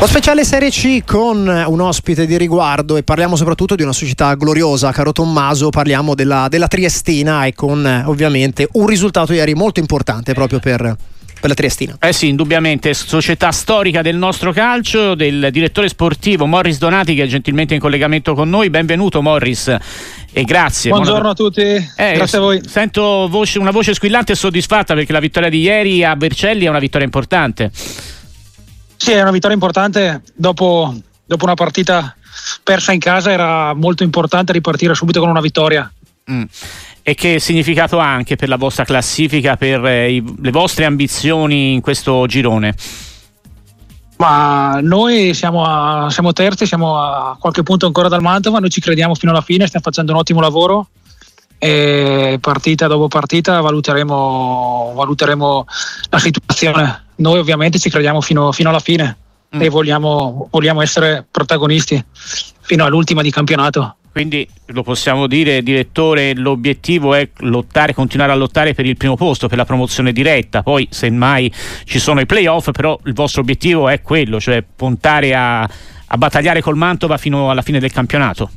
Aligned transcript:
Lo 0.00 0.06
speciale 0.06 0.44
Serie 0.44 0.70
C 0.70 1.04
con 1.04 1.46
un 1.46 1.80
ospite 1.80 2.24
di 2.24 2.38
riguardo 2.38 2.96
e 2.96 3.02
parliamo 3.02 3.36
soprattutto 3.36 3.74
di 3.74 3.82
una 3.82 3.92
società 3.92 4.34
gloriosa, 4.34 4.92
caro 4.92 5.12
Tommaso, 5.12 5.68
parliamo 5.68 6.14
della, 6.14 6.46
della 6.48 6.68
Triestina 6.68 7.44
e 7.44 7.52
con 7.52 7.84
ovviamente 8.06 8.66
un 8.72 8.86
risultato 8.86 9.34
ieri 9.34 9.52
molto 9.52 9.78
importante 9.78 10.32
proprio 10.32 10.58
per, 10.58 10.96
per 11.38 11.50
la 11.50 11.54
Triestina. 11.54 11.98
Eh 12.00 12.14
sì, 12.14 12.28
indubbiamente, 12.28 12.94
società 12.94 13.52
storica 13.52 14.00
del 14.00 14.16
nostro 14.16 14.52
calcio, 14.52 15.14
del 15.14 15.50
direttore 15.52 15.90
sportivo 15.90 16.46
Morris 16.46 16.78
Donati 16.78 17.14
che 17.14 17.24
è 17.24 17.26
gentilmente 17.26 17.74
in 17.74 17.80
collegamento 17.80 18.32
con 18.32 18.48
noi. 18.48 18.70
Benvenuto 18.70 19.20
Morris 19.20 19.76
e 20.32 20.44
grazie. 20.44 20.92
Buongiorno 20.92 21.18
Buona... 21.18 21.32
a 21.32 21.34
tutti, 21.34 21.60
eh, 21.60 22.12
grazie 22.14 22.38
a 22.38 22.40
voi. 22.40 22.62
Sento 22.66 23.28
voce, 23.28 23.58
una 23.58 23.70
voce 23.70 23.92
squillante 23.92 24.32
e 24.32 24.34
soddisfatta 24.34 24.94
perché 24.94 25.12
la 25.12 25.20
vittoria 25.20 25.50
di 25.50 25.60
ieri 25.60 26.02
a 26.04 26.14
Vercelli 26.16 26.64
è 26.64 26.68
una 26.70 26.78
vittoria 26.78 27.04
importante. 27.04 27.70
Sì, 29.02 29.12
è 29.12 29.22
una 29.22 29.30
vittoria 29.30 29.56
importante 29.56 30.20
dopo, 30.34 30.94
dopo 31.24 31.44
una 31.44 31.54
partita 31.54 32.14
persa 32.62 32.92
in 32.92 32.98
casa, 32.98 33.30
era 33.30 33.72
molto 33.72 34.02
importante 34.02 34.52
ripartire 34.52 34.94
subito 34.94 35.20
con 35.20 35.30
una 35.30 35.40
vittoria. 35.40 35.90
Mm. 36.30 36.42
E 37.00 37.14
che 37.14 37.40
significato 37.40 37.98
ha 37.98 38.12
anche 38.12 38.36
per 38.36 38.50
la 38.50 38.58
vostra 38.58 38.84
classifica, 38.84 39.56
per 39.56 39.86
eh, 39.86 40.12
i, 40.12 40.34
le 40.42 40.50
vostre 40.50 40.84
ambizioni 40.84 41.72
in 41.72 41.80
questo 41.80 42.26
girone? 42.26 42.74
Ma 44.18 44.80
noi 44.82 45.32
siamo, 45.32 45.64
a, 45.64 46.10
siamo, 46.10 46.34
terzi, 46.34 46.66
siamo 46.66 47.00
a 47.00 47.38
qualche 47.40 47.62
punto 47.62 47.86
ancora 47.86 48.08
dal 48.08 48.20
Mantova, 48.20 48.58
noi 48.58 48.68
ci 48.68 48.82
crediamo 48.82 49.14
fino 49.14 49.32
alla 49.32 49.40
fine, 49.40 49.66
stiamo 49.66 49.86
facendo 49.86 50.12
un 50.12 50.18
ottimo 50.18 50.40
lavoro 50.40 50.88
e 51.56 52.36
partita 52.38 52.86
dopo 52.86 53.08
partita 53.08 53.62
valuteremo, 53.62 54.92
valuteremo 54.94 55.64
la 56.10 56.18
situazione. 56.18 57.08
Noi 57.20 57.38
ovviamente 57.38 57.78
ci 57.78 57.90
crediamo 57.90 58.20
fino, 58.20 58.50
fino 58.50 58.70
alla 58.70 58.80
fine 58.80 59.16
mm. 59.54 59.60
e 59.60 59.68
vogliamo, 59.68 60.48
vogliamo 60.50 60.80
essere 60.80 61.26
protagonisti 61.30 62.02
fino 62.60 62.84
all'ultima 62.84 63.22
di 63.22 63.30
campionato. 63.30 63.96
Quindi 64.12 64.48
lo 64.66 64.82
possiamo 64.82 65.28
dire, 65.28 65.62
direttore, 65.62 66.34
l'obiettivo 66.34 67.14
è 67.14 67.28
lottare, 67.38 67.94
continuare 67.94 68.32
a 68.32 68.34
lottare 68.34 68.74
per 68.74 68.84
il 68.84 68.96
primo 68.96 69.16
posto, 69.16 69.46
per 69.46 69.56
la 69.56 69.64
promozione 69.64 70.12
diretta. 70.12 70.64
Poi, 70.64 70.88
semmai 70.90 71.52
ci 71.84 72.00
sono 72.00 72.20
i 72.20 72.26
playoff, 72.26 72.70
però 72.72 72.98
il 73.04 73.12
vostro 73.12 73.42
obiettivo 73.42 73.88
è 73.88 74.02
quello, 74.02 74.40
cioè 74.40 74.64
puntare 74.74 75.32
a, 75.34 75.62
a 75.62 76.16
battagliare 76.16 76.60
col 76.60 76.76
Mantova 76.76 77.18
fino 77.18 77.50
alla 77.50 77.62
fine 77.62 77.78
del 77.78 77.92
campionato. 77.92 78.50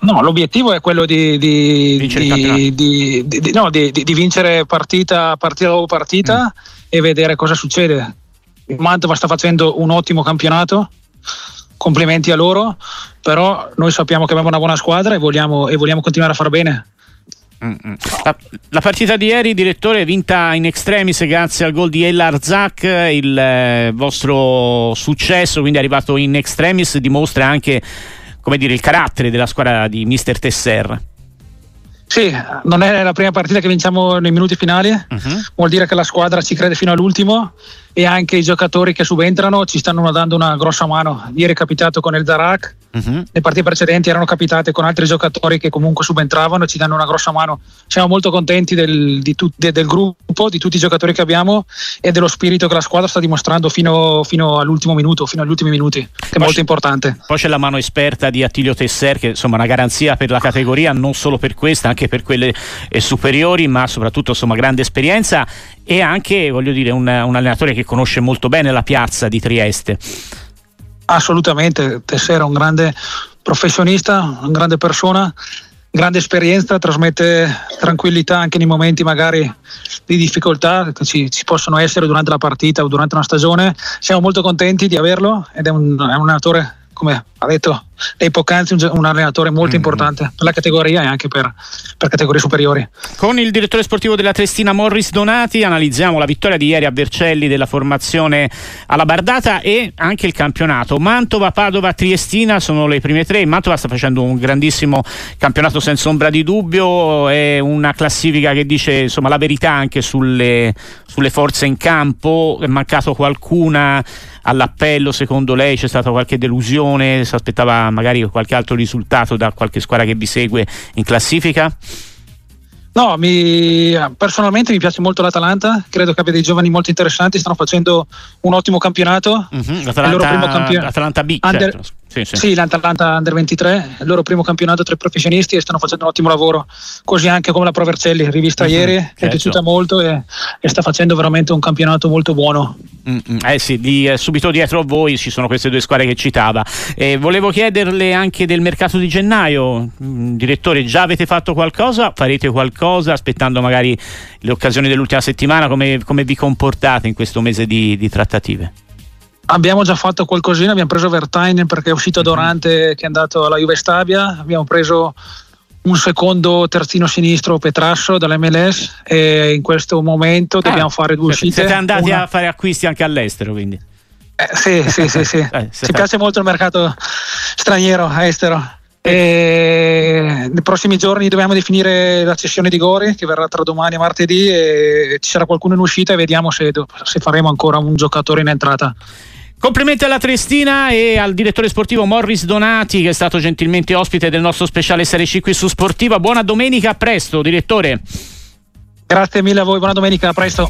No, 0.00 0.22
l'obiettivo 0.22 0.72
è 0.72 0.80
quello 0.80 1.04
di, 1.04 1.38
di, 1.38 1.96
vincere, 1.98 2.24
di, 2.74 3.24
di 3.26 3.52
no, 3.52 3.68
vincere 3.70 4.64
partita, 4.64 5.36
partita 5.36 5.68
dopo 5.68 5.86
partita 5.86 6.52
mm. 6.52 6.79
E 6.90 7.00
vedere 7.00 7.36
cosa 7.36 7.54
succede. 7.54 8.14
Mantova 8.76 9.14
sta 9.14 9.26
facendo 9.26 9.80
un 9.80 9.90
ottimo 9.90 10.22
campionato 10.22 10.90
complimenti 11.78 12.30
a 12.30 12.36
loro, 12.36 12.76
però 13.22 13.70
noi 13.76 13.90
sappiamo 13.90 14.26
che 14.26 14.32
abbiamo 14.32 14.50
una 14.50 14.58
buona 14.58 14.76
squadra 14.76 15.14
e 15.14 15.18
vogliamo, 15.18 15.68
e 15.68 15.76
vogliamo 15.76 16.02
continuare 16.02 16.34
a 16.34 16.36
far 16.36 16.50
bene. 16.50 16.86
La, 18.22 18.36
la, 18.70 18.80
partita 18.80 19.16
di 19.16 19.26
ieri, 19.26 19.54
direttore, 19.54 20.00
è 20.02 20.04
vinta 20.04 20.54
in 20.54 20.64
extremis 20.66 21.26
grazie 21.26 21.64
al 21.64 21.72
gol 21.72 21.90
di 21.90 22.04
El 22.04 22.18
Arzak. 22.18 22.82
Il 23.12 23.36
eh, 23.36 23.92
vostro 23.94 24.92
successo, 24.94 25.60
quindi 25.60 25.78
arrivato 25.78 26.16
in 26.16 26.36
extremis, 26.36 26.96
dimostra 26.98 27.46
anche 27.46 27.82
dire, 28.56 28.72
il 28.72 28.80
carattere 28.80 29.30
della 29.30 29.46
squadra 29.46 29.88
di 29.88 30.04
Mister 30.06 30.38
Tesser. 30.38 31.08
Sì, 32.10 32.36
non 32.64 32.82
è 32.82 33.04
la 33.04 33.12
prima 33.12 33.30
partita 33.30 33.60
che 33.60 33.68
vinciamo 33.68 34.18
nei 34.18 34.32
minuti 34.32 34.56
finali, 34.56 34.90
uh-huh. 34.90 35.42
vuol 35.54 35.68
dire 35.68 35.86
che 35.86 35.94
la 35.94 36.02
squadra 36.02 36.42
ci 36.42 36.56
crede 36.56 36.74
fino 36.74 36.90
all'ultimo 36.90 37.52
e 37.92 38.04
anche 38.04 38.36
i 38.36 38.42
giocatori 38.42 38.92
che 38.92 39.04
subentrano 39.04 39.64
ci 39.64 39.78
stanno 39.78 40.10
dando 40.10 40.34
una 40.34 40.56
grossa 40.56 40.86
mano. 40.86 41.30
Ieri 41.34 41.52
è 41.52 41.56
capitato 41.56 42.00
con 42.00 42.14
il 42.14 42.24
Zarak, 42.24 42.76
uh-huh. 42.92 43.24
le 43.32 43.40
partite 43.40 43.62
precedenti 43.64 44.08
erano 44.08 44.24
capitate 44.24 44.72
con 44.72 44.84
altri 44.84 45.06
giocatori 45.06 45.58
che 45.58 45.70
comunque 45.70 46.04
subentravano 46.04 46.64
e 46.64 46.66
ci 46.66 46.78
danno 46.78 46.94
una 46.94 47.06
grossa 47.06 47.32
mano. 47.32 47.60
Siamo 47.86 48.08
molto 48.08 48.30
contenti 48.30 48.74
del, 48.74 49.22
tu, 49.34 49.50
de, 49.56 49.72
del 49.72 49.86
gruppo, 49.86 50.48
di 50.48 50.58
tutti 50.58 50.76
i 50.76 50.80
giocatori 50.80 51.12
che 51.12 51.20
abbiamo 51.20 51.64
e 52.00 52.12
dello 52.12 52.28
spirito 52.28 52.68
che 52.68 52.74
la 52.74 52.80
squadra 52.80 53.08
sta 53.08 53.20
dimostrando 53.20 53.68
fino, 53.68 54.22
fino 54.24 54.58
all'ultimo 54.58 54.94
minuto, 54.94 55.26
fino 55.26 55.42
agli 55.42 55.50
ultimi 55.50 55.70
minuti, 55.70 56.00
che 56.00 56.26
è 56.28 56.36
poi 56.36 56.44
molto 56.44 56.60
importante. 56.60 57.18
Poi 57.26 57.36
c'è 57.36 57.48
la 57.48 57.58
mano 57.58 57.76
esperta 57.76 58.30
di 58.30 58.42
Attilio 58.42 58.74
Tesser, 58.74 59.18
che 59.18 59.28
insomma 59.28 59.56
è 59.56 59.58
una 59.58 59.68
garanzia 59.68 60.16
per 60.16 60.30
la 60.30 60.38
categoria, 60.38 60.92
non 60.92 61.14
solo 61.14 61.38
per 61.38 61.54
questa, 61.54 61.88
anche 61.88 62.08
per 62.08 62.22
quelle 62.22 62.52
eh, 62.88 63.00
superiori, 63.00 63.66
ma 63.66 63.86
soprattutto 63.86 64.30
insomma 64.30 64.54
grande 64.54 64.82
esperienza 64.82 65.46
e 65.84 66.00
anche 66.00 66.50
voglio 66.50 66.72
dire 66.72 66.90
un, 66.90 67.00
un 67.00 67.34
allenatore 67.34 67.74
che 67.74 67.84
conosce 67.90 68.20
molto 68.20 68.48
bene 68.48 68.70
la 68.70 68.84
piazza 68.84 69.26
di 69.26 69.40
Trieste. 69.40 69.98
Assolutamente, 71.06 72.02
Tessera 72.04 72.44
è 72.44 72.46
un 72.46 72.52
grande 72.52 72.94
professionista, 73.42 74.38
una 74.42 74.52
grande 74.52 74.76
persona, 74.76 75.34
grande 75.90 76.18
esperienza, 76.18 76.78
trasmette 76.78 77.52
tranquillità 77.80 78.38
anche 78.38 78.58
nei 78.58 78.68
momenti 78.68 79.02
magari 79.02 79.52
di 80.04 80.16
difficoltà 80.16 80.92
che 80.92 81.04
ci, 81.04 81.28
ci, 81.32 81.42
possono 81.42 81.78
essere 81.78 82.06
durante 82.06 82.30
la 82.30 82.38
partita 82.38 82.84
o 82.84 82.86
durante 82.86 83.16
una 83.16 83.24
stagione. 83.24 83.74
Siamo 83.98 84.20
molto 84.20 84.40
contenti 84.40 84.86
di 84.86 84.96
averlo 84.96 85.48
ed 85.52 85.66
è 85.66 85.70
un, 85.70 85.96
è 85.98 86.14
un 86.14 86.28
allenatore 86.28 86.76
come 86.92 87.24
ha 87.38 87.46
detto 87.46 87.86
lei 88.16 88.30
poc'anzi, 88.30 88.74
un, 88.74 88.90
un 88.92 89.04
allenatore 89.04 89.50
molto 89.50 89.74
mm. 89.74 89.76
importante 89.76 90.32
per 90.34 90.44
la 90.44 90.52
categoria 90.52 91.02
e 91.02 91.06
anche 91.06 91.28
per, 91.28 91.52
per, 91.96 92.08
categorie 92.08 92.40
superiori. 92.40 92.88
Con 93.16 93.38
il 93.38 93.50
direttore 93.50 93.82
sportivo 93.82 94.16
della 94.16 94.32
Trestina 94.32 94.72
Morris 94.72 95.10
Donati 95.10 95.62
analizziamo 95.64 96.18
la 96.18 96.24
vittoria 96.24 96.56
di 96.56 96.66
ieri 96.66 96.84
a 96.84 96.90
Vercelli 96.90 97.48
della 97.48 97.66
formazione 97.66 98.50
alla 98.86 99.04
Bardata 99.04 99.60
e 99.60 99.92
anche 99.96 100.26
il 100.26 100.32
campionato. 100.32 100.98
Mantova, 100.98 101.50
Padova, 101.50 101.92
Triestina 101.92 102.60
sono 102.60 102.86
le 102.86 103.00
prime 103.00 103.24
tre. 103.24 103.44
Mantova 103.46 103.76
sta 103.76 103.88
facendo 103.88 104.22
un 104.22 104.36
grandissimo 104.36 105.02
campionato 105.38 105.80
senza 105.80 106.08
ombra 106.08 106.30
di 106.30 106.42
dubbio, 106.42 107.28
è 107.28 107.58
una 107.58 107.92
classifica 107.92 108.52
che 108.52 108.66
dice 108.66 108.92
insomma, 108.92 109.28
la 109.28 109.38
verità 109.38 109.70
anche 109.70 110.02
sulle, 110.02 110.74
sulle 111.06 111.30
forze 111.30 111.66
in 111.66 111.76
campo, 111.76 112.58
è 112.60 112.66
mancato 112.66 113.14
qualcuna 113.14 114.02
all'appello 114.42 115.12
secondo 115.12 115.54
lei 115.54 115.76
c'è 115.76 115.88
stata 115.88 116.10
qualche 116.10 116.38
delusione 116.38 117.24
si 117.24 117.34
aspettava 117.34 117.89
magari 117.90 118.22
qualche 118.24 118.54
altro 118.54 118.74
risultato 118.74 119.36
da 119.36 119.52
qualche 119.52 119.80
squadra 119.80 120.06
che 120.06 120.14
vi 120.14 120.26
segue 120.26 120.66
in 120.94 121.04
classifica? 121.04 121.74
No, 122.92 123.16
mi, 123.16 123.96
personalmente 124.16 124.72
mi 124.72 124.78
piace 124.78 125.00
molto 125.00 125.22
l'Atalanta, 125.22 125.84
credo 125.88 126.12
che 126.12 126.20
abbia 126.20 126.32
dei 126.32 126.42
giovani 126.42 126.70
molto 126.70 126.90
interessanti, 126.90 127.38
stanno 127.38 127.54
facendo 127.54 128.08
un 128.40 128.54
ottimo 128.54 128.78
campionato. 128.78 129.48
Mm-hmm, 129.54 129.84
l'Atalanta, 129.84 130.48
campion- 130.48 130.84
Atalanta 130.84 131.22
B, 131.22 131.38
Under, 131.40 131.72
certo. 131.72 131.88
Sì, 132.12 132.24
sì. 132.24 132.34
sì, 132.34 132.54
l'Atalanta 132.54 133.16
Under 133.18 133.32
23, 133.32 133.96
il 134.00 134.06
loro 134.06 134.24
primo 134.24 134.42
campionato 134.42 134.82
tra 134.82 134.94
i 134.94 134.96
professionisti 134.96 135.54
e 135.54 135.60
stanno 135.60 135.78
facendo 135.78 136.04
un 136.04 136.10
ottimo 136.10 136.28
lavoro. 136.28 136.66
Così 137.04 137.28
anche 137.28 137.52
come 137.52 137.66
la 137.66 137.70
Pro 137.70 137.84
Vercelli, 137.84 138.28
rivista 138.28 138.64
mm-hmm, 138.64 138.72
ieri, 138.72 138.94
certo. 138.94 139.24
è 139.26 139.28
piaciuta 139.28 139.62
molto 139.62 140.00
e, 140.00 140.24
e, 140.58 140.68
sta 140.68 140.82
facendo 140.82 141.14
veramente 141.14 141.52
un 141.52 141.60
campionato 141.60 142.08
molto 142.08 142.34
buono. 142.34 142.76
Mm-hmm. 143.08 143.38
Eh 143.46 143.60
sì, 143.60 143.78
di, 143.78 144.08
eh, 144.08 144.16
subito 144.16 144.50
dietro 144.50 144.80
a 144.80 144.82
voi 144.84 145.16
ci 145.16 145.30
sono 145.30 145.46
queste 145.46 145.70
due 145.70 145.80
squadre 145.80 146.04
che 146.04 146.16
citava. 146.16 146.64
Eh, 146.96 147.16
volevo 147.16 147.50
chiederle 147.50 148.12
anche 148.12 148.44
del 148.44 148.60
mercato 148.60 148.98
di 148.98 149.06
gennaio. 149.06 149.90
Mm, 150.02 150.34
direttore, 150.34 150.84
già 150.84 151.02
avete 151.02 151.26
fatto 151.26 151.54
qualcosa? 151.54 152.12
Farete 152.12 152.48
qualcosa 152.48 153.12
aspettando 153.12 153.60
magari 153.60 153.96
le 154.40 154.50
occasioni 154.50 154.88
dell'ultima 154.88 155.20
settimana? 155.20 155.68
Come, 155.68 156.00
come 156.04 156.24
vi 156.24 156.34
comportate 156.34 157.06
in 157.06 157.14
questo 157.14 157.40
mese 157.40 157.66
di, 157.66 157.96
di 157.96 158.08
trattative? 158.08 158.72
Abbiamo 159.52 159.82
già 159.82 159.96
fatto 159.96 160.24
qualcosina, 160.24 160.70
abbiamo 160.70 160.88
preso 160.88 161.08
Vertainen 161.08 161.66
perché 161.66 161.90
è 161.90 161.92
uscito 161.92 162.20
mhm. 162.20 162.24
Dorante 162.24 162.94
che 162.94 163.02
è 163.02 163.06
andato 163.06 163.44
alla 163.44 163.56
Juve 163.56 163.74
Stabia, 163.74 164.38
abbiamo 164.38 164.64
preso 164.64 165.14
un 165.82 165.96
secondo 165.96 166.68
terzino 166.68 167.06
sinistro 167.06 167.58
Petrasso 167.58 168.16
dall'MLS 168.16 169.00
e 169.02 169.54
in 169.54 169.62
questo 169.62 170.02
momento 170.02 170.58
ah, 170.58 170.60
dobbiamo 170.60 170.88
fare 170.88 171.16
due 171.16 171.30
uscite. 171.30 171.52
Siete 171.52 171.72
andati 171.72 172.10
una... 172.10 172.22
a 172.22 172.26
fare 172.26 172.46
acquisti 172.46 172.86
anche 172.86 173.02
all'estero 173.02 173.52
quindi? 173.52 173.80
Eh, 174.36 174.48
sì, 174.54 174.84
sì, 174.88 175.08
sì, 175.08 175.24
sì. 175.24 175.38
eh, 175.38 175.68
ci 175.72 175.92
piace 175.92 176.16
molto 176.16 176.38
il 176.38 176.44
mercato 176.44 176.94
straniero, 177.56 178.08
estero. 178.18 178.78
E 179.02 180.50
nei 180.52 180.62
prossimi 180.62 180.98
giorni 180.98 181.28
dobbiamo 181.28 181.54
definire 181.54 182.22
la 182.22 182.34
cessione 182.34 182.68
di 182.68 182.76
Gori 182.76 183.14
che 183.14 183.24
verrà 183.24 183.48
tra 183.48 183.62
domani 183.62 183.94
e 183.94 183.98
martedì 183.98 184.48
e 184.48 185.16
ci 185.20 185.30
sarà 185.30 185.46
qualcuno 185.46 185.72
in 185.72 185.80
uscita 185.80 186.12
e 186.12 186.16
vediamo 186.16 186.50
se, 186.50 186.70
se 187.02 187.18
faremo 187.18 187.48
ancora 187.48 187.78
un 187.78 187.96
giocatore 187.96 188.42
in 188.42 188.48
entrata. 188.48 188.94
Complimenti 189.60 190.04
alla 190.06 190.16
Triestina 190.16 190.88
e 190.88 191.18
al 191.18 191.34
direttore 191.34 191.68
sportivo 191.68 192.06
Morris 192.06 192.46
Donati 192.46 193.02
che 193.02 193.10
è 193.10 193.12
stato 193.12 193.38
gentilmente 193.38 193.94
ospite 193.94 194.30
del 194.30 194.40
nostro 194.40 194.64
speciale 194.64 195.04
Serie 195.04 195.26
C 195.26 195.40
qui 195.40 195.52
su 195.52 195.68
Sportiva. 195.68 196.18
Buona 196.18 196.42
domenica, 196.42 196.90
a 196.90 196.94
presto 196.94 197.42
direttore. 197.42 198.00
Grazie 199.06 199.42
mille 199.42 199.60
a 199.60 199.64
voi, 199.64 199.76
buona 199.76 199.92
domenica, 199.92 200.30
a 200.30 200.32
presto. 200.32 200.66